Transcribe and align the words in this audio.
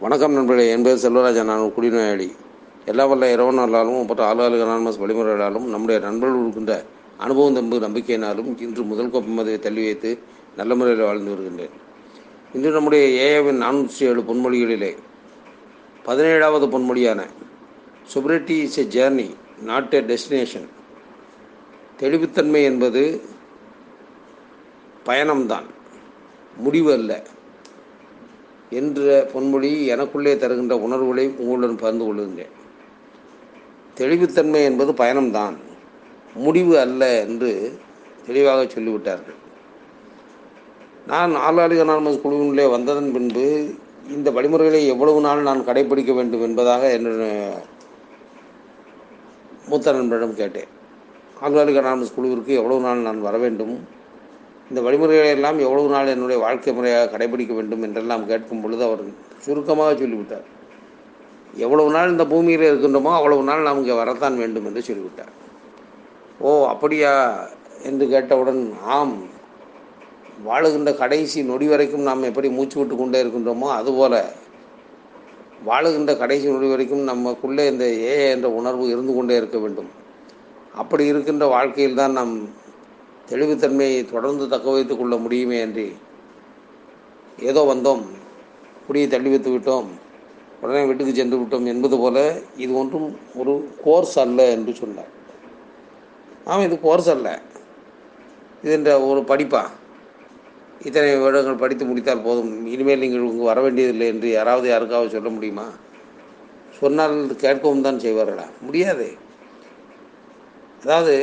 வணக்கம் 0.00 0.32
நண்பர்களே 0.32 0.70
என் 0.70 0.82
பேர் 0.82 1.00
செல்வராஜன் 1.02 1.44
நான் 1.44 1.72
குடிநோயாளி. 1.76 2.32
எல்லா 2.84 3.06
வல்ல 3.06 3.34
இரவனாலும் 3.34 4.06
மற்ற 4.06 4.34
ஆளுகளுக்கு 4.34 4.64
அனானமஸ் 4.64 4.98
வழிமுறைகளாலும் 5.02 5.64
நம்முடைய 5.64 6.00
நண்பர்கள் 6.00 6.40
இருக்கின்ற 6.40 6.84
அனுபவம் 7.16 7.54
தம்பு 7.54 7.78
நம்பிக்கையினாலும் 7.78 8.60
இன்று 8.60 8.82
முதல் 8.82 9.10
கோப்பமதை 9.10 9.58
தள்ளி 9.58 9.84
வைத்து 9.84 10.18
நல்ல 10.56 10.74
முறையில் 10.74 11.04
வாழ்ந்து 11.04 11.30
வருகின்றேன். 11.30 11.70
இன்று 12.52 12.70
நம்முடைய 12.70 13.04
ஏஏவின் 13.26 13.62
நானூற்றி 13.62 14.00
ஏழு 14.00 14.22
பொன்மொழிகளிலே 14.22 14.96
பதினேழாவது 16.06 16.68
பொன்மொழியான 16.74 17.24
sobriety 18.14 18.58
is 18.66 18.78
a 18.78 18.86
journey 18.96 19.34
not 19.62 19.94
a 19.94 20.02
destination. 20.02 20.68
தெளிவுத்தன்மை 22.00 22.62
என்பது 22.64 23.20
பயணம்தான் 25.06 25.70
முடிவு 26.56 26.92
அல்ல. 26.92 27.34
என்ற 28.70 29.28
பொன்மொழி 29.32 29.70
எனக்குள்ளே 29.94 30.36
தருகின்ற 30.36 30.76
உணர்வுகளை 30.78 31.34
உங்களுடன் 31.38 31.76
பகிர்ந்து 31.76 32.04
கொள்கின்றேன் 32.04 32.54
தெளிவுத்தன்மை 33.98 34.64
என்பது 34.64 34.94
பயணம்தான். 34.94 35.56
முடிவு 36.34 36.78
அல்ல 36.78 37.20
என்று 37.20 37.78
தெளிவாக 38.26 38.62
சொல்லிவிட்டார்கள். 38.62 39.38
நான் 41.06 41.32
ஆளாளிக 41.34 41.84
அனானமஸ் 41.84 42.22
குழுவினுள்ளே 42.24 42.70
வந்ததன் 42.70 43.12
பின்பு 43.12 43.74
இந்த 44.08 44.30
வழிமுறைகளை 44.30 44.86
எவ்வளவு 44.86 45.20
நாள் 45.20 45.42
நான் 45.42 45.66
கடைபிடிக்க 45.66 46.14
வேண்டும் 46.14 46.42
என்பதாக 46.42 46.92
என்னுடைய 46.92 47.62
மூத்த 49.68 49.92
நண்பரிடம் 49.92 50.34
கேட்டேன். 50.34 50.68
ஆளாளிக 51.42 51.80
அனானமஸ் 51.82 52.14
குழுவிற்கு 52.14 52.54
எவ்வளவு 52.54 52.80
நாள் 52.80 52.98
நான் 52.98 53.20
வர 53.20 53.38
வேண்டும்? 53.38 53.94
இந்த 54.70 54.80
வழிமுறைகளை 54.86 55.30
எல்லாம் 55.36 55.58
எவ்வளவு 55.64 55.88
நாள் 55.94 56.12
என்னுடைய 56.14 56.38
வாழ்க்கை 56.44 56.72
முறையாக 56.76 57.10
கடைபிடிக்க 57.12 57.52
வேண்டும் 57.58 57.84
என்றெல்லாம் 57.86 58.24
கேட்கும் 58.30 58.62
பொழுது 58.62 58.82
அவர் 58.88 59.02
சுருக்கமாக 59.44 59.90
சொல்லிவிட்டார். 60.00 60.46
எவ்வளவு 61.64 61.90
நாள் 61.96 62.12
இந்த 62.14 62.24
பூமியில் 62.32 62.66
இருக்கின்றோமோ 62.70 63.12
அவ்வளவு 63.18 63.44
நாள் 63.50 63.66
நாம் 63.66 63.80
இங்கே 63.82 63.96
வரத்தான் 64.00 64.40
வேண்டும் 64.42 64.66
என்று 64.70 64.82
சொல்லிவிட்டார். 64.88 65.32
ஓ 66.46 66.48
அப்படியா 66.72 67.12
என்று 67.88 68.04
கேட்டவுடன் 68.14 68.60
ஆம் 68.96 69.16
வாழுகின்ற 70.48 70.90
கடைசி 71.02 71.38
நொடி 71.50 71.66
வரைக்கும் 71.72 72.08
நாம் 72.08 72.28
எப்படி 72.30 72.48
மூச்சு 72.56 72.76
விட்டு 72.78 72.94
கொண்டே 72.96 73.20
இருக்கின்றோமோ 73.22 73.68
அதுபோல 73.78 74.14
வாழுகின்ற 75.68 76.12
கடைசி 76.22 76.46
நொடி 76.54 76.68
வரைக்கும் 76.72 77.08
நமக்குள்ளே 77.10 77.64
இந்த 77.72 77.84
ஏ 78.10 78.14
என்ற 78.34 78.48
உணர்வு 78.58 78.84
இருந்து 78.94 79.12
கொண்டே 79.14 79.36
இருக்க 79.40 79.58
வேண்டும். 79.64 79.90
அப்படி 80.82 81.04
இருக்கின்ற 81.12 81.44
வாழ்க்கையில் 81.54 82.00
தான் 82.00 82.16
நாம் 82.18 82.34
தெளிவுத்தன்மையை 83.30 84.10
தொடர்ந்து 84.10 84.48
தக்க 84.48 84.70
வைத்துக் 84.70 84.98
கொள்ள 84.98 85.16
முடியுமே 85.16 85.58
என்று 85.60 85.86
ஏதோ 87.50 87.74
வந்தோம். 87.74 88.02
குடியை 88.86 89.08
தள்ளி 89.08 89.30
வைத்து 89.30 89.50
விட்டோம். 89.50 89.88
உடனே 90.60 90.84
வீட்டுக்கு 90.84 91.14
சென்று 91.14 91.36
விட்டோம் 91.38 91.66
என்பது 91.66 91.98
போல 91.98 92.18
இது 92.56 92.74
ஒன்றும் 92.74 93.18
ஒரு 93.34 93.70
கோர்ஸ் 93.84 94.18
அல்ல 94.18 94.50
என்று 94.50 94.74
சொன்னார். 94.74 95.10
ஆமாம் 96.44 96.64
இது 96.64 96.80
கோர்ஸ் 96.80 97.10
அல்ல. 97.10 97.42
இது 98.62 98.72
என்ற 98.72 99.00
ஒரு 99.00 99.20
படிப்பா? 99.20 99.62
இத்தனை 100.84 101.16
வருடங்கள் 101.16 101.62
படித்து 101.62 101.84
முடித்தால் 101.84 102.22
போதும். 102.22 102.66
இனிமேல் 102.66 102.98
நீங்கள் 102.98 103.28
இங்கு 103.30 103.42
வர 103.42 103.60
வேண்டியதில்லை 103.60 104.06
என்று 104.06 104.30
யாராவது 104.30 104.68
யாருக்காவது 104.68 105.10
சொல்ல 105.10 105.28
முடியுமா? 105.28 105.66
சொன்னால் 106.80 107.16
கேட்கவும் 107.44 107.80
தான் 107.80 107.98
செய்வார்களா? 107.98 108.46
முடியாது. 108.60 109.06
அதாவது 110.82 111.14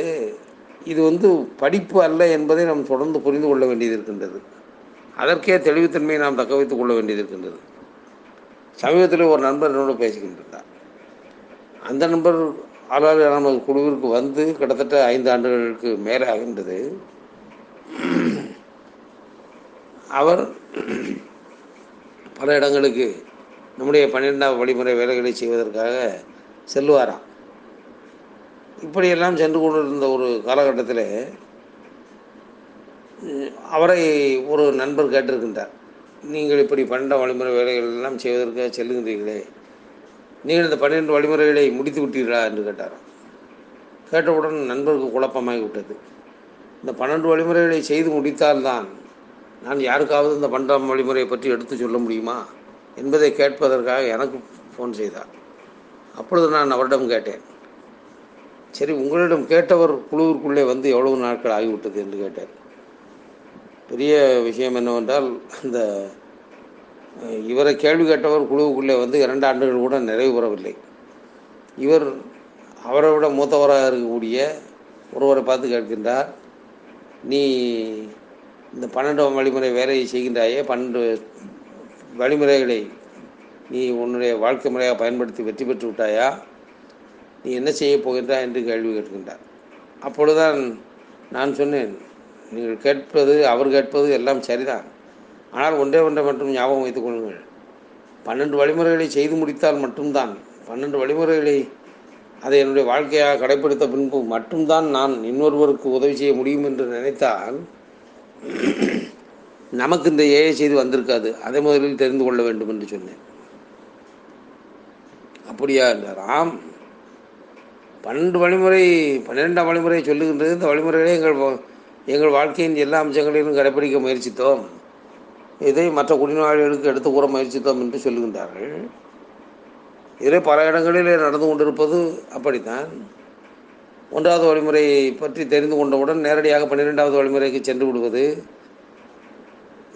இது 0.92 1.00
வந்து 1.02 1.28
படிப்பு 1.62 1.98
அல்ல 2.06 2.26
என்பதை 2.36 2.64
நாம் 2.70 2.90
தொடர்ந்து 2.92 3.18
புரிந்து 3.26 3.48
கொள்ள 3.48 3.64
வேண்டியது 3.70 3.96
இருக்கின்றது. 3.96 4.38
அதற்கே 5.22 5.56
தெளிவுத்தன்மையை 5.68 6.20
நாம் 6.24 6.38
தக்க 6.40 6.58
வைத்துக் 6.58 6.80
கொள்ள 6.80 6.92
வேண்டியது 6.94 7.22
இருக்கின்றது. 7.22 7.58
சமீபத்தில் 8.82 9.32
ஒரு 9.32 9.42
நண்பர் 9.48 9.72
என்னோடு 9.72 9.94
பேசிக்கின்றார் 10.04 10.68
அந்த 11.88 12.04
நண்பர் 12.12 12.38
ஆளாளரான 12.94 13.36
நமது 13.36 13.58
குழுவிற்கு 13.66 14.08
வந்து 14.18 14.42
கிட்டத்தட்ட 14.58 14.96
ஐந்து 15.14 15.28
ஆண்டுகளுக்கு 15.34 15.90
மேலே 16.06 16.26
ஆகின்றது 16.34 16.78
அவர் 20.20 20.42
பல 22.38 22.56
இடங்களுக்கு 22.58 23.06
நம்முடைய 23.78 24.04
பன்னிரெண்டாவது 24.14 24.60
வழிமுறை 24.62 24.94
வேலைகளை 25.00 25.32
செய்வதற்காக 25.34 25.94
செல்லுவாராம். 26.74 27.24
இப்படியெல்லாம் 28.82 29.38
சென்று 29.40 29.58
கொண்டிருந்த 29.60 30.06
ஒரு 30.16 30.26
காலகட்டத்தில் 30.46 31.06
அவரை 33.76 34.00
ஒரு 34.52 34.64
நண்பர் 34.80 35.12
கேட்டிருக்கின்றார். 35.14 35.72
நீங்கள் 36.34 36.62
இப்படி 36.62 36.82
பன்னெண்டாம் 36.90 37.22
வழிமுறை 37.22 37.52
வேலைகள் 37.56 37.92
எல்லாம் 37.96 38.18
செய்வதற்காக 38.22 38.68
செல்லுகின்றீர்களே 38.78 39.38
நீங்கள் 40.46 40.66
இந்த 40.68 40.78
பன்னிரெண்டு 40.82 41.14
வழிமுறைகளை 41.16 41.64
முடித்து 41.76 42.00
விட்டீர்களா? 42.02 42.40
என்று 42.48 42.64
கேட்டார் 42.68 42.96
கேட்டவுடன் 44.10 44.58
நண்பருக்கு 44.72 45.08
குழப்பமாகி 45.14 45.62
விட்டது 45.64 45.94
இந்த 46.80 46.92
பன்னெண்டு 47.00 47.30
வழிமுறைகளை 47.32 47.80
செய்து 47.90 48.10
முடித்தால்தான் 48.16 48.88
நான் 49.64 49.80
யாருக்காவது 49.88 50.36
இந்த 50.38 50.48
பன்னெண்டாம் 50.54 50.90
வழிமுறையை 50.92 51.28
பற்றி 51.28 51.54
எடுத்து 51.54 51.74
சொல்ல 51.76 51.98
முடியுமா? 52.04 52.36
என்பதை 53.00 53.30
கேட்பதற்காக 53.38 54.02
எனக்கு 54.16 54.36
ஃபோன் 54.74 54.98
செய்தார். 54.98 55.30
அப்பொழுது 56.20 56.48
நான் 56.56 56.74
அவரிடம் 56.76 57.12
கேட்டேன். 57.12 57.42
சரி 58.76 58.92
உங்களிடம் 59.02 59.48
கேட்டவர் 59.52 59.92
குழுவிற்குள்ளே 60.10 60.62
வந்து 60.70 60.86
எவ்வளவு 60.94 61.24
நாட்கள் 61.24 61.56
ஆகிவிட்டது 61.56 61.98
என்று 62.04 62.16
கேட்டார். 62.22 62.52
பெரிய 63.90 64.14
விஷயம் 64.46 64.78
என்னவென்றால் 64.80 65.28
அந்த 65.62 65.78
இவரை 67.52 67.72
கேள்வி 67.82 68.04
கேட்டவர் 68.08 68.50
குழுவுக்குள்ளே 68.52 68.94
வந்து 69.02 69.16
இரண்டு 69.24 69.46
ஆண்டுகள் 69.48 69.84
கூட 69.84 69.98
நிறைவு 70.10 70.32
பெறவில்லை. 70.36 70.74
இவர் 71.84 72.06
அவரை 72.88 73.10
விட 73.12 73.26
மூத்தவராக 73.36 73.88
இருக்கக்கூடிய 73.90 74.38
ஒருவரை 75.16 75.42
பார்த்து 75.48 75.72
கேட்கின்றார் 75.74 76.28
நீ 77.30 77.42
இந்த 78.74 78.86
பன்னெண்டாம் 78.96 79.38
வழிமுறை 79.38 79.70
வேலையை 79.78 80.04
செய்கின்றாயே 80.12 80.60
பன்னெண்டு 80.70 81.02
வழிமுறைகளை 82.20 82.80
நீ 83.72 83.82
உன்னுடைய 84.02 84.32
வாழ்க்கை 84.44 84.70
முறையாக 84.72 84.98
பயன்படுத்தி 85.02 85.42
வெற்றி 85.48 85.64
பெற்று 85.64 85.86
விட்டாயா? 85.90 86.26
நீ 87.44 87.52
என்ன 87.52 87.72
செய்ய 87.72 87.96
போகின்றாய் 87.96 88.44
என்று 88.46 88.64
கேள்வி 88.64 88.98
கேட்கின்றார். 88.98 89.42
அப்பொழுதுதான் 90.00 90.78
நான் 91.32 91.54
சொன்னேன் 91.54 91.98
நீங்கள் 92.52 92.78
கேட்பது 92.78 93.46
அவர் 93.46 93.68
கேட்பது 93.68 94.10
எல்லாம் 94.10 94.42
சரிதான். 94.42 94.84
ஆனால் 95.50 95.74
ஒன்றே 95.74 95.98
ஒன்றை 95.98 96.24
மட்டும் 96.24 96.50
ஞாபகம் 96.50 96.82
வைத்துக் 96.82 97.04
கொள்ளுங்கள். 97.04 97.40
பன்னெண்டு 98.26 98.56
வழிமுறைகளை 98.56 99.08
செய்து 99.08 99.34
முடித்தால் 99.34 99.78
மட்டும்தான் 99.78 100.38
பன்னெண்டு 100.68 100.98
வழிமுறைகளை 100.98 101.68
அதை 102.40 102.58
என்னுடைய 102.58 102.88
வாழ்க்கையாக 102.88 103.46
கடைப்பிடித்த 103.46 103.90
பின்பு 103.90 104.22
மட்டும்தான் 104.22 104.86
நான் 104.86 105.24
இன்னொருவருக்கு 105.24 105.90
உதவி 105.90 106.16
செய்ய 106.16 106.34
முடியும் 106.34 106.64
என்று 106.64 106.84
நினைத்தால் 106.84 107.58
நமக்கு 109.70 110.10
இந்த 110.10 110.22
ஏஐ 110.22 110.50
செய்து 110.50 110.84
வந்திருக்காது. 110.84 111.40
அதை 111.40 111.60
முதலில் 111.60 111.96
தெரிந்து 111.96 112.24
கொள்ள 112.24 112.42
வேண்டும் 112.42 112.68
என்று 112.68 112.86
சொன்னேன். 112.86 113.22
அப்படியா? 115.48 115.88
என்றார். 115.88 116.18
ஆம். 116.18 116.60
பன்னெண்டு 118.04 118.38
வழிமுறை 118.42 118.82
பன்னிரெண்டாம் 119.26 119.68
வழிமுறை 119.68 120.00
சொல்லுகின்றது. 120.08 120.54
இந்த 120.56 120.66
வழிமுறைகளை 120.70 121.12
எங்கள் 121.18 121.38
எங்கள் 122.14 122.34
வாழ்க்கையின் 122.36 122.80
எல்லா 122.84 122.98
அம்சங்களிலும் 123.04 123.58
கடைப்பிடிக்க 123.58 123.98
முயற்சித்தோம். 124.06 124.62
இதை 125.68 125.84
மற்ற 125.98 126.12
குடிநோயாளிகளுக்கு 126.22 126.90
எடுத்து 126.92 127.10
கூற 127.10 127.26
முயற்சித்தோம் 127.34 127.80
என்று 127.84 127.98
சொல்லுகின்றார்கள். 128.06 128.74
இதில் 130.24 130.46
பல 130.48 130.66
இடங்களிலே 130.70 131.14
நடந்து 131.24 131.46
கொண்டிருப்பது 131.46 131.98
அப்படித்தான். 132.36 132.90
ஒன்றாவது 134.16 134.44
வழிமுறையை 134.50 135.00
பற்றி 135.22 135.42
தெரிந்து 135.54 135.76
கொண்டவுடன் 135.78 136.20
நேரடியாக 136.26 136.66
பன்னிரெண்டாவது 136.72 137.16
வழிமுறைக்கு 137.20 137.60
சென்று 137.68 137.86
விடுவது 137.88 138.24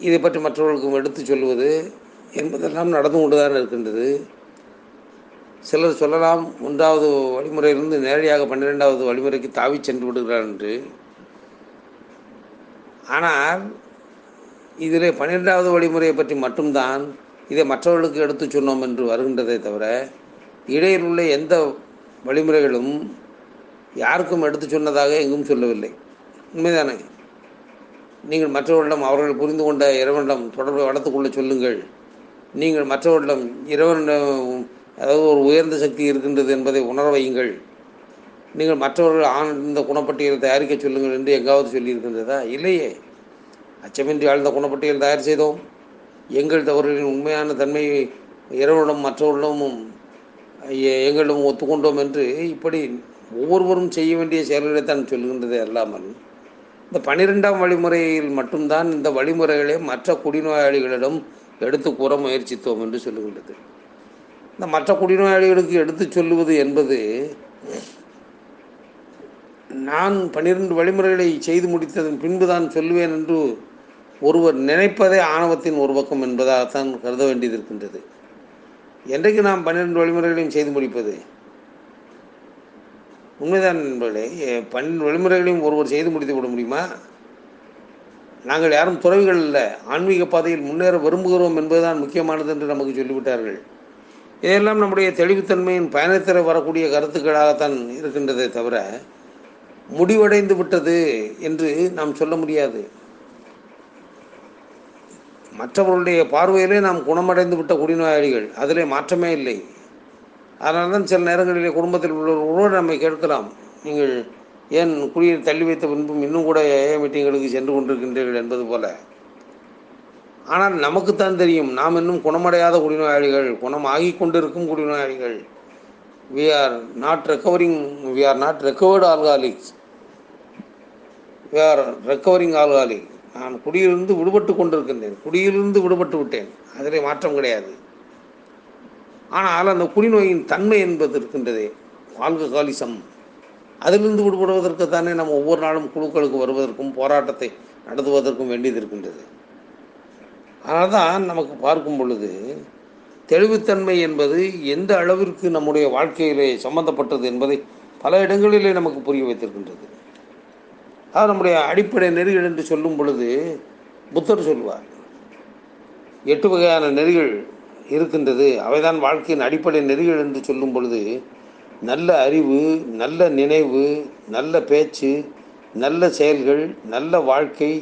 இதை 0.07 0.19
பற்றி 0.19 0.41
மற்றவர்களுக்கும் 0.47 0.99
எடுத்து 1.01 1.21
சொல்லுவது 1.31 1.71
என்பதெல்லாம் 2.41 2.95
நடந்து 2.97 3.19
கொண்டுதான் 3.21 3.57
இருக்கின்றது. 3.61 4.09
சிலர் 5.61 6.01
சொல்லலாம் 6.01 6.43
ஒன்றாவது 6.63 7.09
வழிமுறையிலிருந்து 7.37 7.99
நேரடியாக 7.99 8.47
பன்னிரெண்டாவது 8.47 9.03
வழிமுறைக்கு 9.09 9.49
தாவி 9.51 9.79
சென்று 9.81 10.07
விடுகிறார் 10.07 10.43
என்று. 10.43 10.73
ஆனால் 13.17 13.63
இதில் 14.79 15.17
பன்னிரெண்டாவது 15.17 15.69
வழிமுறையை 15.75 16.15
பற்றி 16.15 16.35
மட்டும்தான் 16.35 17.03
இதை 17.49 17.65
மற்றவர்களுக்கு 17.65 18.21
எடுத்து 18.21 18.47
சொன்னோம் 18.47 18.83
என்று 18.83 19.05
வருகின்றதை 19.11 19.59
தவிர 19.59 19.85
இடையில் 20.67 21.03
உள்ள 21.03 21.23
எந்த 21.23 21.77
வழிமுறைகளும் 22.27 22.93
யாருக்கும் 23.95 24.43
எடுத்து 24.43 24.69
சொன்னதாக 24.69 25.13
எங்கும் 25.25 25.45
சொல்லவில்லை. 25.45 25.91
உண்மைதானே? 26.55 26.97
நீங்கள் 28.31 28.49
மற்றவர்களிடம் 28.49 29.03
அவர்கள் 29.03 29.37
புரிந்து 29.37 29.65
கொண்ட 29.65 29.85
இறைவனிடம் 29.95 30.51
தொடர்பை 30.57 30.85
வளர்த்துக்கொள்ள 30.85 31.31
சொல்லுங்கள். 31.31 31.79
நீங்கள் 32.55 32.85
மற்றவர்களிடம் 32.85 33.67
இறைவனிடம் 33.67 34.69
அதாவது 35.01 35.25
ஒரு 35.33 35.41
உயர்ந்த 35.49 35.77
சக்தி 35.83 36.03
இருக்கின்றது 36.11 36.51
என்பதை 36.57 36.81
உணர 36.93 37.07
வையுங்கள். 37.15 37.51
நீங்கள் 38.59 38.83
மற்றவர்கள் 38.85 39.27
ஆழ்ந்த 39.37 39.81
குணப்பட்டியலை 39.91 40.39
தயாரிக்க 40.45 40.75
சொல்லுங்கள் 40.85 41.17
என்று 41.19 41.33
எங்காவது 41.39 41.69
சொல்லியிருக்கின்றதா? 41.75 42.39
இல்லையே. 42.57 42.89
அச்சமின்றி 43.87 44.29
ஆழ்ந்த 44.33 44.51
குணப்பட்டியல் 44.57 45.05
தயார் 45.05 45.27
செய்தோம். 45.29 45.59
எங்கள் 46.41 46.69
தவறுகளின் 46.71 47.13
உண்மையான 47.15 47.55
தன்மையை 47.61 48.01
இறைவனிடம் 48.63 49.05
மற்றவர்களிடமும் 49.07 49.79
எங்களிடம் 51.09 51.47
ஒத்துக்கொண்டோம் 51.49 52.01
என்று 52.05 52.25
இப்படி 52.55 52.81
ஒவ்வொருவரும் 53.43 53.95
செய்ய 53.97 54.13
வேண்டிய 54.17 54.41
செயல்களை 54.51 54.83
தான் 54.85 55.09
சொல்கின்றதே 55.11 55.59
அல்லாமல் 55.67 56.07
இந்த 56.89 56.99
பனிரெண்டாம் 57.09 57.59
வழிமுறையில் 57.63 58.31
மட்டும்தான் 58.39 58.89
இந்த 58.97 59.09
வழிமுறைகளை 59.19 59.77
மற்ற 59.91 60.15
குடிநோயாளிகளிடம் 60.25 61.19
எடுத்து 61.67 61.91
கூற 61.95 62.13
முயற்சித்தோம் 62.25 62.83
என்று 62.85 62.99
சொல்லுகின்றது. 63.07 63.55
இந்த 64.59 64.71
மற்ற 64.71 64.95
குடிநோயாளிகளுக்கு 64.95 65.71
எடுத்து 65.71 66.11
சொல்லுவது 66.11 66.57
என்பது 66.57 67.31
நான் 69.69 70.31
பன்னிரண்டு 70.31 70.75
வழிமுறைகளை 70.75 71.37
செய்து 71.41 71.69
முடித்ததன் 71.69 72.19
பின்புதான் 72.19 72.69
சொல்லுவேன் 72.69 73.01
என்று 73.01 73.59
ஒருவர் 74.21 74.57
நினைப்பதே 74.57 75.21
ஆணவத்தின் 75.21 75.79
ஒரு 75.79 75.93
பக்கம் 75.93 76.23
என்பதாகத்தான் 76.23 77.01
கருத 77.01 77.25
வேண்டியது 77.25 77.53
இருக்கின்றது. 77.53 78.03
என்றைக்கு 79.07 79.43
நாம் 79.43 79.63
பன்னிரண்டு 79.63 79.99
வழிமுறைகளையும் 79.99 80.51
செய்து 80.51 80.71
முடிப்பது? 80.71 81.19
உண்மைதான் 83.39 83.77
நண்பர்களே 83.77 84.39
எ- 84.39 84.63
பன்னிரண்டு 84.63 85.05
வழிமுறைகளையும் 85.05 85.63
ஒருவர் 85.63 85.87
செய்து 85.87 86.11
முடித்து 86.11 86.35
விட 86.35 86.47
முடியுமா? 86.47 86.87
நாங்கள் 88.45 88.73
யாரும் 88.73 88.99
துறவிகள் 88.99 89.37
இல்லை 89.37 89.63
ஆன்மீக 89.87 90.27
பாதையில் 90.27 90.61
முன்னேற 90.61 90.97
விரும்புகிறோம் 90.97 91.57
என்பதுதான் 91.57 91.99
முக்கியமானது 91.99 92.49
என்று 92.49 92.67
நமக்கு 92.67 92.93
சொல்லிவிட்டார்கள். 92.93 93.77
இதெல்லாம் 94.47 94.83
நம்முடைய 94.83 95.09
தெளிவுத்தன்மையின் 95.21 95.89
பயணத்தில் 95.95 96.49
வரக்கூடிய 96.49 96.85
கருத்துக்களாகத்தான் 96.93 97.77
இருக்கின்றதே 97.99 98.47
தவிர 98.59 98.77
முடிவடைந்து 99.99 100.55
விட்டது 100.57 100.97
என்று 101.47 101.69
நாம் 101.99 102.19
சொல்ல 102.21 102.37
முடியாது. 102.37 102.81
மற்றவர்களுடைய 105.61 106.21
பார்வையிலே 106.35 106.79
நாம் 106.87 107.01
குணமடைந்து 107.09 107.57
விட்ட 107.61 107.75
குடிநோயாளிகள் 107.75 108.47
அதிலே 108.63 108.85
மாற்றமே 108.95 109.31
இல்லை. 109.39 109.57
அதனால 110.65 110.93
தான் 110.93 111.09
சில 111.11 111.21
நேரங்களிலே 111.31 111.73
குடும்பத்தில் 111.79 112.17
உள்ளவர்களோடு 112.19 112.79
நம்மை 112.79 112.99
கேட்கலாம் 113.05 113.49
நீங்கள் 113.87 114.13
ஏன் 114.81 114.93
குடியை 115.15 115.35
தள்ளி 115.49 115.65
வைத்த 115.69 115.87
பின்பும் 115.87 116.25
இன்னும் 116.27 116.49
கூட 116.49 116.61
ஏஏ 116.77 116.95
மீட்டிங்களுக்கு 117.03 117.49
சென்று 117.57 117.73
கொண்டிருக்கின்றீர்கள் 117.75 118.41
என்பது 118.43 118.65
போல. 118.73 118.87
ஆனால் 120.55 120.75
நமக்குத்தான் 120.87 121.41
தெரியும் 121.41 121.71
நாம் 121.79 121.99
இன்னும் 122.01 122.21
குணமடையாத 122.27 122.77
குடிநோயாளிகள் 122.85 123.49
குணமாகி 123.63 124.11
கொண்டிருக்கும் 124.21 124.69
குடிநோயாளிகள். 124.71 125.37
We 126.37 126.45
are 126.61 126.77
not 127.05 127.27
recovering 127.33 127.79
we 128.17 128.23
are 128.31 128.41
not 128.45 128.63
recovered 128.69 129.07
alcoholics 129.13 129.71
we 131.53 131.61
are 131.69 131.83
recovering 132.11 132.57
alcoholic 132.63 133.07
நான் 133.37 133.55
குடியிலிருந்து 133.65 134.13
விடுபட்டு 134.21 134.53
கொண்டிருக்கின்றேன் 134.61 135.17
குடியிலிருந்து 135.25 135.79
விடுபட்டு 135.85 136.17
விட்டேன். 136.21 136.49
அதிலே 136.79 137.01
மாற்றம் 137.07 137.37
கிடையாது. 137.39 137.71
ஆனால் 139.39 139.73
அந்த 139.75 139.87
குடிநோயின் 139.95 140.45
தன்மை 140.53 140.79
என்பது 140.87 141.17
இருக்கின்றதே 141.21 141.67
ஆல்கஹாலிசம் 142.27 142.97
அதிலிருந்து 143.87 144.23
விடுபடுவதற்கு 144.27 144.87
தானே 144.95 145.11
நம்ம 145.19 145.35
ஒவ்வொரு 145.41 145.61
நாளும் 145.67 145.91
குழுக்களுக்கு 145.95 146.39
வருவதற்கும் 146.45 146.95
போராட்டத்தை 147.01 147.49
நடத்துவதற்கும் 147.89 148.51
வேண்டியது 148.53 148.81
இருக்கின்றது. 148.81 149.21
அதனால் 150.69 150.95
தான் 150.97 151.23
நமக்கு 151.31 151.55
பார்க்கும் 151.67 151.99
பொழுது 151.99 152.31
தெளிவுத்தன்மை 153.29 153.95
என்பது 154.07 154.39
எந்த 154.75 154.91
அளவிற்கு 154.97 155.47
நம்முடைய 155.51 155.87
வாழ்க்கையிலே 155.95 156.49
சம்பந்தப்பட்டது 156.65 157.25
என்பதை 157.33 157.57
பல 158.03 158.21
இடங்களிலே 158.25 158.73
நமக்கு 158.73 159.01
புரிய 159.01 159.23
வைத்திருக்கின்றது. 159.29 159.87
அது 161.15 161.29
நம்முடைய 161.31 161.57
அடிப்படை 161.71 162.09
நெறிகள் 162.19 162.49
என்று 162.51 162.63
சொல்லும் 162.63 162.97
பொழுது 162.97 163.29
புத்தர் 164.13 164.47
சொல்வார் 164.49 164.87
எட்டு 166.25 166.47
வகையான 166.49 166.91
நெறிகள் 166.99 167.33
இருக்கின்றது. 167.89 168.49
அவைதான் 168.67 168.99
வாழ்க்கையின் 169.07 169.47
அடிப்படை 169.49 169.81
நெறிகள் 169.91 170.23
என்று 170.25 170.41
சொல்லும் 170.45 170.75
பொழுது 170.77 171.03
நல்ல 171.83 172.09
அறிவு 172.27 172.61
நல்ல 173.03 173.29
நினைவு 173.41 173.85
நல்ல 174.29 174.61
பேச்சு 174.71 175.13
நல்ல 175.75 176.11
செயல்கள் 176.19 176.65
நல்ல 176.85 177.21
வாழ்க்கை 177.31 177.73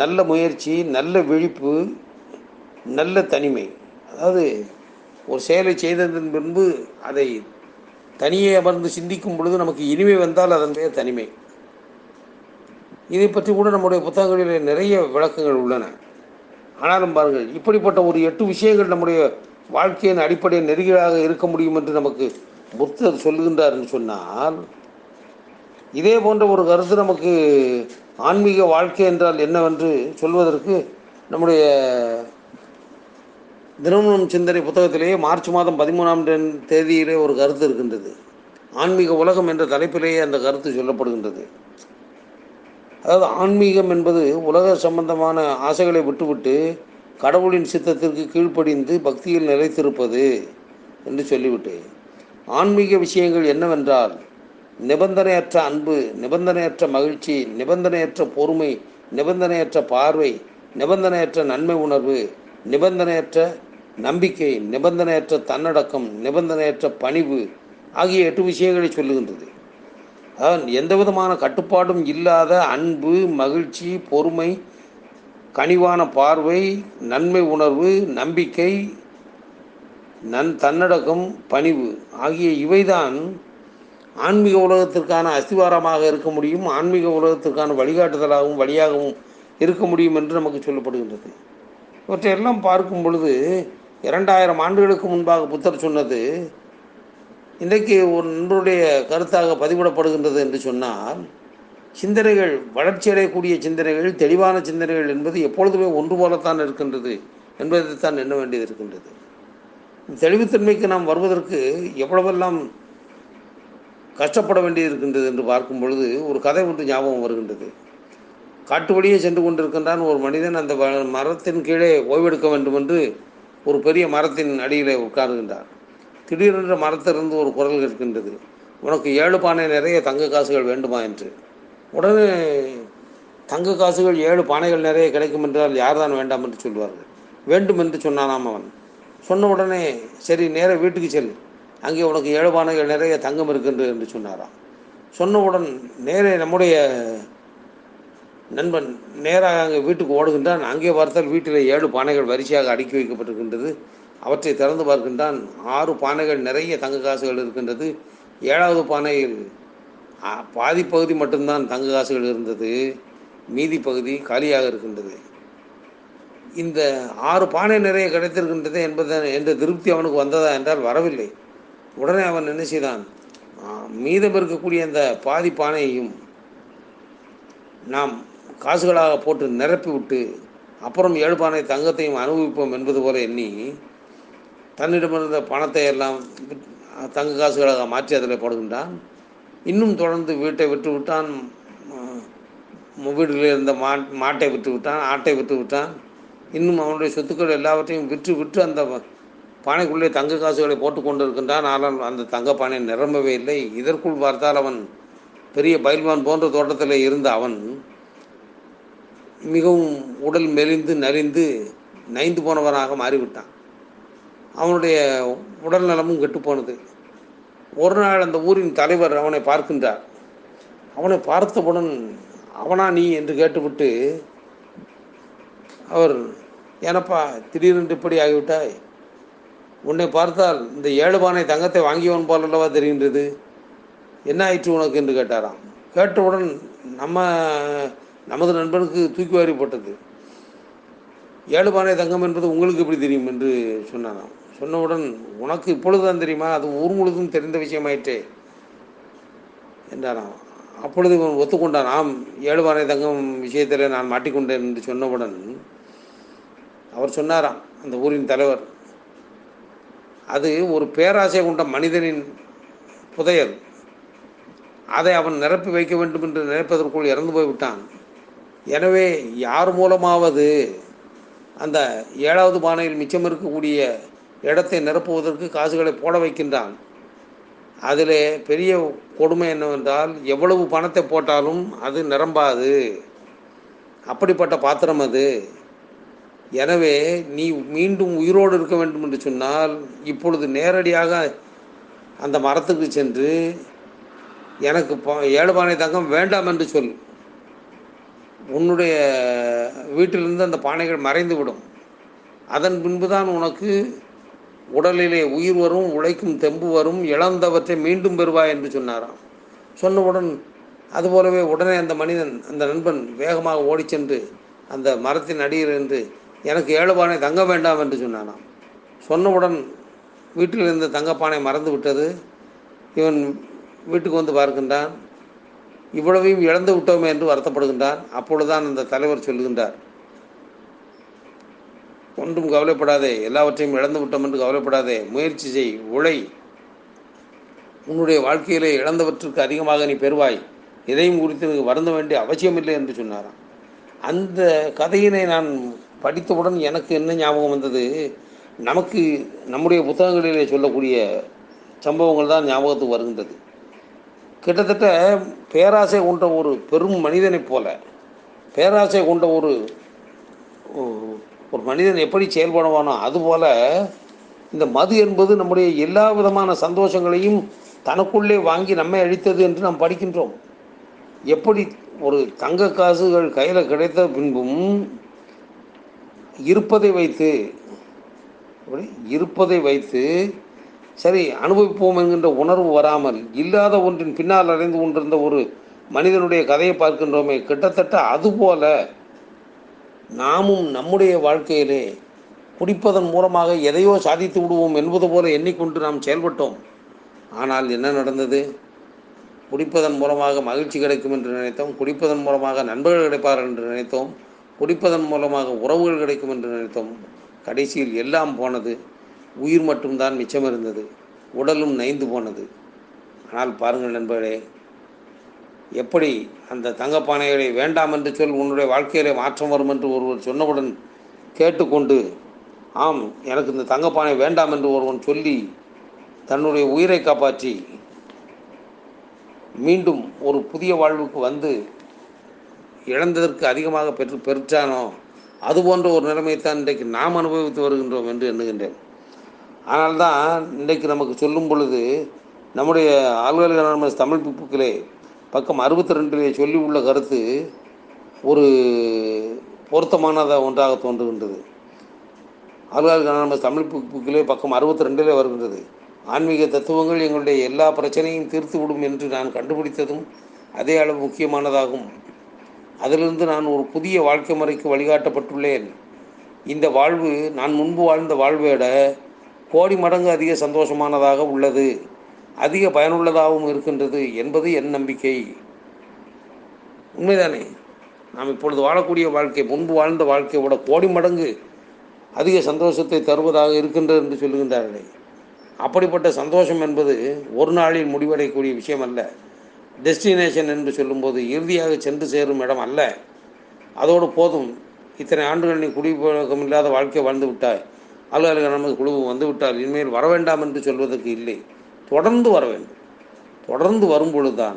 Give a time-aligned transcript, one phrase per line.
[0.00, 1.72] நல்ல முயற்சி நல்ல விழிப்பு
[2.98, 3.64] நல்ல தனிமை.
[4.12, 4.44] அதாவது
[5.26, 6.64] ஒரு செயலை செய்ததன் பின்பு
[7.08, 7.26] அதை
[8.16, 11.26] தனியே அமர்ந்து சிந்திக்கும் பொழுது நமக்கு இனிமை வந்தால் அதன் பெயர் தனிமை.
[13.14, 15.84] இதை பற்றி கூட நம்முடைய புத்தகங்களில் நிறைய விளக்கங்கள் உள்ளன.
[16.80, 19.18] ஆனாலும் பாருங்கள் இப்படிப்பட்ட ஒரு எட்டு விஷயங்கள் நம்முடைய
[19.70, 22.26] வாழ்க்கையின் அடிப்படை நெறிகளாக இருக்க முடியும் என்று நமக்கு
[22.78, 24.56] புத்தர் சொல்லுகின்றார் சொன்னால்
[26.00, 27.32] இதே போன்ற ஒரு கருத்து நமக்கு
[28.28, 29.90] ஆன்மீக வாழ்க்கை என்றால் என்னவென்று
[30.20, 30.74] சொல்வதற்கு
[31.32, 31.62] நம்முடைய
[33.84, 36.24] தினமும் சிந்தனை புத்தகத்திலேயே மார்ச் மாதம் பதிமூணாம்
[36.70, 38.10] தேதியிலே ஒரு கருத்து இருக்கின்றது.
[38.82, 41.42] ஆன்மீக உலகம் என்ற தலைப்பிலேயே அந்த கருத்து சொல்லப்படுகின்றது.
[43.04, 46.56] அதாவது ஆன்மீகம் என்பது உலக சம்பந்தமான ஆசைகளை விட்டுவிட்டு
[47.22, 50.24] கடவுளின் சித்தத்திற்கு கீழ்ப்படிந்து பக்தியில் நிலைத்திருப்பது
[51.08, 51.74] என்று சொல்லிவிட்டு
[52.60, 54.14] ஆன்மீக விஷயங்கள் என்னவென்றால்
[54.78, 58.80] நிபந்தனையற்ற அன்பு நிபந்தனையற்ற மகிழ்ச்சி நிபந்தனையற்ற பொறுமை
[59.16, 60.40] நிபந்தனையற்ற பார்வை
[60.78, 62.30] நிபந்தனையற்ற நன்மை உணர்வு
[62.70, 63.54] நிபந்தனையற்ற
[63.96, 67.48] நம்பிக்கை நிபந்தனையற்ற தன்னடக்கம் நிபந்தனையற்ற பணிவு
[67.92, 69.46] ஆகிய எட்டு விஷயங்களை சொல்லுகின்றது.
[70.36, 74.62] அதாவது எந்த விதமான கட்டுப்பாடும் இல்லாத அன்பு மகிழ்ச்சி பொறுமை
[75.52, 78.72] கனிவான பார்வை நன்மை உணர்வு நம்பிக்கை
[80.22, 83.16] நன் தன்னடக்கம் பணிவு ஆகிய இவைதான்
[84.16, 89.14] ஆன்மீக உலகத்திற்கான அஸ்திவாரமாக இருக்க முடியும் ஆன்மீக உலகத்திற்கான வழிகாட்டுதலாகவும் வழியாகவும்
[89.58, 91.28] இருக்க முடியும் என்று நமக்கு சொல்லப்படுகின்றது.
[92.06, 93.32] இவற்றையெல்லாம் பார்க்கும் பொழுது
[94.02, 96.50] இரண்டாயிரம் ஆண்டுகளுக்கு முன்பாக புத்தர் சொன்னது
[97.58, 101.20] இன்றைக்கு ஒரு நண்பருடைய கருத்தாக பதிவிடப்படுகின்றது என்று சொன்னால்
[101.92, 107.20] சிந்தனைகள் வளர்ச்சியடையக்கூடிய சிந்தனைகள் தெளிவான சிந்தனைகள் என்பது எப்பொழுதுமே ஒன்று போலத்தான் இருக்கின்றது
[107.58, 109.10] என்பதைத்தான் எண்ண வேண்டியது இருக்கின்றது.
[110.20, 111.58] தெளிவுத்தன்மைக்கு நாம் வருவதற்கு
[111.96, 112.58] எவ்வளவெல்லாம்
[114.16, 117.72] கஷ்டப்பட வேண்டி இருக்கின்றது என்று பார்க்கும் பொழுது ஒரு கதை ஒன்று ஞாபகம் வருகின்றது.
[118.64, 123.16] காட்டு வழியே சென்று கொண்டிருக்கின்றான் ஒரு மனிதன் அந்த வ- மரத்தின் கீழே ஓய்வெடுக்க வேண்டும் என்று
[123.64, 125.64] ஒரு பெரிய மரத்தின் அடியிலே உட்கார்கின்றார்
[126.26, 128.36] திடீரென்று மரத்திலிருந்து ஒரு குரல் கேட்கின்றது.
[128.80, 131.32] உனக்கு ஏழு பானை நிறைய தங்க காசுகள் வேண்டுமா என்று.
[131.92, 132.62] உடனே
[133.46, 137.04] தங்க காசுகள் ஏழு பானைகள் நிறைய கிடைக்கும் என்றால் யார்தான் வேண்டாம் என்று சொல்வார்கள்.
[137.46, 138.72] வேண்டும் என்று சொன்னானாம் அவன்.
[139.20, 141.32] சொன்ன உடனே சரி நேர வீட்டுக்கு செல்.
[141.86, 144.52] அங்கே உனக்கு ஏழு பானைகள் நிறைய தங்கம் இருக்கின்றது என்று சொன்னாராம்.
[145.18, 145.68] சொன்னவுடன்
[146.08, 146.74] நேரே நம்முடைய
[148.58, 148.88] நண்பன்
[149.24, 150.62] நேராக அங்கே வீட்டுக்கு ஓடுகின்றான்.
[150.70, 153.70] அங்கே பார்த்தால் வீட்டில் ஏழு பானைகள் வரிசையாக அடுக்கி வைக்கப்பட்டிருக்கின்றது.
[154.26, 155.38] அவற்றை திறந்து பார்க்கின்றான்.
[155.76, 157.86] ஆறு பானைகள் நிறைய தங்க காசுகள் இருக்கின்றது.
[158.52, 159.36] ஏழாவது பானையில்
[160.22, 162.70] பாதிப்பகுதி பாதி பகுதி மட்டும்தான் தங்க காசுகள் இருந்தது.
[163.56, 165.14] மீதி பகுதி காலியாக இருக்கின்றது.
[166.62, 166.80] இந்த
[167.30, 171.28] ஆறு பானை நிறைய கிடைத்திருக்கின்றது என்பதை என்ற திருப்தி அவனுக்கு வந்ததா என்றால் வரவில்லை.
[172.00, 173.02] உடனே அவன் என்ன செய்தான்?
[174.04, 176.12] மீதம் இருக்கக்கூடிய அந்த பாதி பானையையும்
[177.94, 178.12] நாம்
[178.64, 180.20] காசுகளாக போட்டு நிரப்பி விட்டு
[180.86, 183.48] அப்புறம் ஏழு பானை தங்கத்தையும் அனுபவிப்போம் என்பது போல எண்ணி
[184.78, 186.18] தன்னிடமிருந்த பணத்தை எல்லாம்
[187.16, 188.92] தங்க காசுகளாக மாற்றி அதில் போடுகின்றான்.
[189.70, 191.28] இன்னும் தொடர்ந்து வீட்டை விட்டு விட்டான்.
[193.16, 193.90] வீடுகளில் இருந்த மா
[194.22, 195.90] மாட்டை விட்டு விட்டான் ஆட்டை விட்டு விட்டான்.
[196.58, 198.82] இன்னும் அவனுடைய சொத்துக்கள் எல்லாவற்றையும் விற்று விற்று அந்த
[199.64, 201.66] பானைக்குள்ளே தங்க காசுகளை போட்டு கொண்டிருக்கின்றான்.
[201.72, 203.58] ஆனால் அந்த தங்க பானை நிரம்பவே இல்லை.
[203.76, 204.78] இதற்குள் பார்த்தால் அவன்
[205.54, 207.56] பெரிய பயில்வான் போன்ற தோட்டத்தில் இருந்த அவன்
[209.54, 211.44] மிகவும் உடல் மெலிந்து நலிந்து
[212.16, 213.50] நைந்து போனவனாக மாறிவிட்டான்.
[214.54, 214.96] அவனுடைய
[215.62, 216.74] உடல் நலமும் கெட்டுப்போனது
[217.76, 220.02] ஒரு நாள் அந்த ஊரின் தலைவர் அவனை பார்க்கின்றார்.
[220.96, 221.92] அவனை பார்த்தவுடன்
[222.62, 223.04] அவனா நீ?
[223.12, 223.88] என்று கேட்டுவிட்டு
[225.88, 226.16] அவர்
[226.88, 228.72] ஏனப்பா திடீரென்று இப்படி ஆகிவிட்டாய்.
[229.84, 233.36] உன்னை பார்த்தால் இந்த ஏழு பானை தங்கத்தை வாங்கியவன் போலல்லவா தெரிகின்றது?
[234.24, 234.98] என்ன ஆயிற்று உனக்கு?
[234.98, 235.58] என்று கேட்டாராம்.
[235.94, 236.60] கேட்டவுடன்
[236.96, 237.26] நம்ம
[238.28, 239.96] நமது நண்பனுக்கு தூக்கி வாரி போட்டது.
[241.48, 243.26] ஏழு பானை தங்கம் என்பது உங்களுக்கு எப்படி தெரியும்?
[243.26, 243.50] என்று
[243.90, 244.40] சொன்னாராம்.
[244.60, 246.52] சொன்னவுடன் உனக்கு இப்பொழுதுதான் தெரியுமா?
[246.52, 248.24] அது ஊர் முழுதும் தெரிந்த விஷயமாயிற்றே
[249.90, 250.34] என்றாராம்.
[250.82, 251.84] அப்பொழுது இவன் ஒத்துக்கொண்டான்.
[251.84, 255.56] ஆம் ஏழு பானை தங்கம் விஷயத்தில் நான் மாட்டிக்கொண்டேன் என்று சொன்னவுடன்
[256.96, 258.70] அவர் சொன்னாராம் அந்த ஊரின் தலைவர்
[260.26, 262.22] அது ஒரு பேராசை கொண்ட மனிதனின்
[263.16, 263.54] புதையல்
[264.86, 265.12] அதை.
[265.14, 267.82] அவன் நிரப்பி வைக்க வேண்டும் என்று நினைப்பதற்குள் இறந்து போய்விட்டான்
[268.64, 270.74] எனவே யார் மூலமாவது
[271.58, 273.98] அந்த ஏழாவது பானையில் மிச்சம் இருக்கக்கூடிய
[274.42, 276.72] இடத்தை நிரப்புவதற்கு காசுகளை போட வைக்கின்றான்.
[277.80, 278.72] அதில் பெரிய
[279.18, 283.02] கொடுமை என்னவென்றால் எவ்வளவு பணத்தை போட்டாலும் அது நிரம்பாது.
[284.06, 285.48] அப்படிப்பட்ட பாத்திரம் அது.
[286.52, 291.34] எனவே நீ மீண்டும் உயிரோடு இருக்க வேண்டும் என்று சொன்னால் இப்பொழுது நேரடியாக
[292.20, 293.54] அந்த மரத்துக்கு சென்று
[294.60, 296.96] எனக்கு ப- பானை தங்கம் வேண்டாம் என்று சொல்.
[298.48, 298.94] உன்னுடைய
[299.94, 301.62] வீட்டிலிருந்து அந்த பானைகள் மறைந்து விடும்
[302.48, 304.00] அதன் பின்புதான் உனக்கு
[304.74, 309.18] உடலிலே உயிர் வரும் உழைக்கும் தெம்பு வரும் இழந்தவற்றை மீண்டும் பெறுவாய் என்று சொன்னாராம்.
[309.80, 310.40] சொன்னவுடன்
[310.92, 314.30] அதுபோலவே உடனே அந்த மனிதன் அந்த நண்பன் வேகமாக ஓடிச் சென்று
[314.68, 318.42] அந்த மரத்தின் அடியில் என்று எனக்கு ஏழு பானை தங்க வேண்டாம் என்று சொன்னானாம்.
[319.08, 319.66] சொன்னவுடன்
[320.34, 322.14] வீட்டில் இருந்த தங்கப்பானை மறந்து விட்டது.
[322.94, 323.48] இவன்
[323.86, 324.88] வீட்டுக்கு வந்து பார்க்கின்றான்.
[325.92, 328.10] இவ்வளவையும் இழந்து விட்டோமே என்று வருத்தப்படுகின்றான்.
[328.10, 329.72] அப்பொழுதுதான் அந்த தலைவர் சொல்லுகின்றார்.
[332.16, 335.02] ஒன்றும் கவலைப்படாதே எல்லாவற்றையும் இழந்து விட்டோம் என்று கவலைப்படாதே.
[335.02, 336.30] முயற்சி செய் உழை.
[337.86, 340.40] உன்னுடைய வாழ்க்கையிலே இழந்தவற்றுக்கு அதிகமாக நீ பெறுவாய்.
[340.86, 343.38] எதையும் குறித்து எனக்கு வருந்த வேண்டிய அவசியமில்லை என்று சொன்னாராம்.
[344.00, 347.84] அந்த கதையினை நான் படித்தவுடன் எனக்கு என்ன ஞாபகம் வந்தது?
[348.68, 349.02] நமக்கு
[349.52, 350.96] நம்முடைய புத்தகங்களிலே சொல்லக்கூடிய
[351.86, 353.34] சம்பவங்கள் தான் ஞாபகத்துக்கு வருகின்றது.
[354.44, 354.86] கிட்டத்தட்ட
[355.52, 357.66] பேராசை கொண்ட ஒரு பெரும் மனிதனைப் போல
[358.56, 359.50] பேராசை கொண்ட ஒரு
[361.52, 363.48] ஒரு மனிதன் எப்படி செயல்படுவானோ அதுபோல்
[364.54, 367.38] இந்த மது என்பது நம்முடைய எல்லா விதமான சந்தோஷங்களையும்
[367.88, 370.32] தனக்குள்ளே வாங்கி நம்மை அழித்தது என்று நாம் படிக்கின்றோம்.
[371.34, 371.62] எப்படி
[372.06, 374.58] ஒரு தங்க காசுகள் கையில் கிடைத்த பின்பும்
[376.38, 377.30] இருப்பதை வைத்து
[379.08, 380.02] இருப்பதை வைத்து
[381.02, 385.40] சரி அனுபவிப்போம் என்கின்ற உணர்வு வராமல் இல்லாத ஒன்றின் பின்னால் அடைந்து கொண்டிருந்த ஒரு
[385.90, 388.70] மனிதனுடைய கதையை பார்க்கின்றோமே கிட்டத்தட்ட அதுபோல
[390.20, 391.82] நாமும் நம்முடைய வாழ்க்கையிலே
[392.58, 396.56] குடிப்பதன் மூலமாக எதையோ சாதித்து விடுவோம் என்பது போல எண்ணிக்கொண்டு நாம் செயல்பட்டோம்.
[397.40, 398.40] ஆனால் என்ன நடந்தது?
[399.50, 404.10] குடிப்பதன் மூலமாக மகிழ்ச்சி கிடைக்கும் என்று நினைத்தோம் குடிப்பதன் மூலமாக நண்பர்கள் கிடைப்பார்கள் என்று நினைத்தோம்.
[404.62, 406.90] குடிப்பதன் மூலமாக உறவுகள் கிடைக்கும் என்று நினைத்தோம்.
[407.46, 408.72] கடைசியில் எல்லாம் போனது
[409.36, 410.82] உயிர் மட்டும்தான் மிச்சம் இருந்தது.
[411.34, 412.44] உடலும் நைந்து போனது.
[413.28, 414.34] ஆனால் பாருங்கள் நண்பர்களே
[415.82, 416.10] எப்படி
[416.50, 420.70] அந்த தங்கப்பானைகளை வேண்டாம் என்று சொல் உன்னுடைய வாழ்க்கையிலே மாற்றம் வரும் என்று ஒருவர் சொன்னவுடன்
[421.38, 421.96] கேட்டுக்கொண்டு
[422.86, 425.36] ஆம் எனக்கு இந்த தங்கப்பானை வேண்டாம் என்று ஒருவன் சொல்லி
[426.26, 427.52] தன்னுடைய உயிரை காப்பாற்றி
[429.58, 431.50] மீண்டும் ஒரு புதிய வாழ்வுக்கு வந்து
[432.86, 434.88] இழந்ததற்கு அதிகமாக பெற்று பெற்றானோ
[435.40, 438.72] அதுபோன்ற ஒரு நிலைமைத்தான் இன்றைக்கு நாம் அனுபவித்து வருகின்றோம் என்று எண்ணுகின்றேன்.
[439.66, 442.10] ஆனால்தான் இன்றைக்கு நமக்கு சொல்லும் பொழுது
[442.54, 444.84] நம்முடைய ஆல்கலைக் அனானமஸ் தமிழ் புக்கிலே
[445.30, 447.50] பக்கம் அறுபத்தி ரெண்டிலே சொல்லி உள்ள கருத்து
[448.22, 448.42] ஒரு
[449.70, 451.40] பொருத்தமானத ஒன்றாக தோன்றுகின்றது.
[452.72, 455.62] ஆல்கலைக் அனானமஸ் தமிழ் புக் புக்கிலே பக்கம் அறுபத்தி ரெண்டிலே வருகின்றது.
[456.06, 460.04] ஆன்மீக தத்துவங்கள் எங்களுடைய எல்லா பிரச்சனையும் தீர்த்து விடும் என்று நான் கண்டுபிடித்ததும்
[460.54, 461.88] அதே அளவு முக்கியமானதாகும்.
[462.82, 465.66] அதிலிருந்து நான் ஒரு புதிய வாழ்க்கை முறைக்கு வழிகாட்டப்பட்டுள்ளேன்.
[466.46, 468.66] இந்த வாழ்வு நான் முன்பு வாழ்ந்த வாழ்வை விட
[469.50, 471.80] கோடி மடங்கு அதிக சந்தோஷமானதாக உள்ளது.
[472.36, 475.36] அதிக பயனுள்ளதாகவும் இருக்கின்றது என்பது என் நம்பிக்கை.
[476.98, 477.46] உண்மைதானே?
[478.14, 481.38] நாம் இப்பொழுது வாழக்கூடிய வாழ்க்கை முன்பு வாழ்ந்த வாழ்க்கையோட கோடி மடங்கு
[482.14, 484.84] அதிக சந்தோஷத்தை தருவதாக இருக்கின்றது என்று சொல்லுகின்றார்களே.
[485.56, 486.94] அப்படிப்பட்ட சந்தோஷம் என்பது
[487.34, 489.10] ஒரு நாளில் முடிவடையக்கூடிய விஷயம் அல்ல
[489.84, 492.96] டெஸ்டினேஷன் என்று சொல்லும்போது இறுதியாக சென்று சேரும் இடம் அல்ல.
[493.74, 494.58] அதோடு போதும்.
[494.98, 497.62] இத்தனை ஆண்டுகள் நீ குடிப்பழக்கம் இல்லாத வாழ்க்கை வாழ்ந்து விட்டாய்.
[498.10, 501.42] அலுவலக நமது குழு வந்து விட்டால் இனிமேல் வர வேண்டாம் என்று சொல்வதற்கு இல்லை.
[501.88, 502.80] தொடர்ந்து வர வேண்டும்.
[503.46, 504.56] தொடர்ந்து வரும்பொழுதுதான்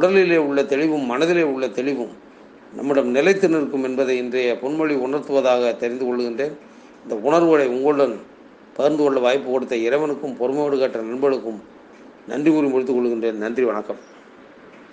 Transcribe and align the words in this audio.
உடலிலே 0.00 0.36
உள்ள 0.36 0.64
தெளிவும் 0.64 1.06
மனதிலே 1.06 1.42
உள்ள 1.42 1.68
தெளிவும் 1.68 2.12
நம்மிடம் 2.74 3.08
நிலைத்து 3.08 3.48
நிற்கும் 3.48 3.84
என்பதை 3.84 4.16
இன்றைய 4.16 4.58
பொன்மொழி 4.62 4.94
உணர்த்துவதாக 4.96 5.76
தெரிந்து 5.76 6.04
கொள்கின்றேன். 6.04 6.52
இந்த 7.02 7.14
உணர்வுகளை 7.22 7.68
உங்களுடன் 7.68 8.20
பகிர்ந்து 8.76 9.02
கொள்ள 9.02 9.20
வாய்ப்பு 9.20 9.50
கொடுத்த 9.50 9.76
இறைவனுக்கும் 9.76 10.36
பொறுமையோடு 10.36 10.78
கேட்ட 10.78 10.98
நண்பர்களுக்கும் 10.98 11.62
நன்றி 12.28 12.50
கூறி 12.50 12.66
முடித்துக் 12.66 12.96
கொள்கின்றேன். 12.96 13.32
நன்றி 13.32 13.64
வணக்கம். 13.64 13.96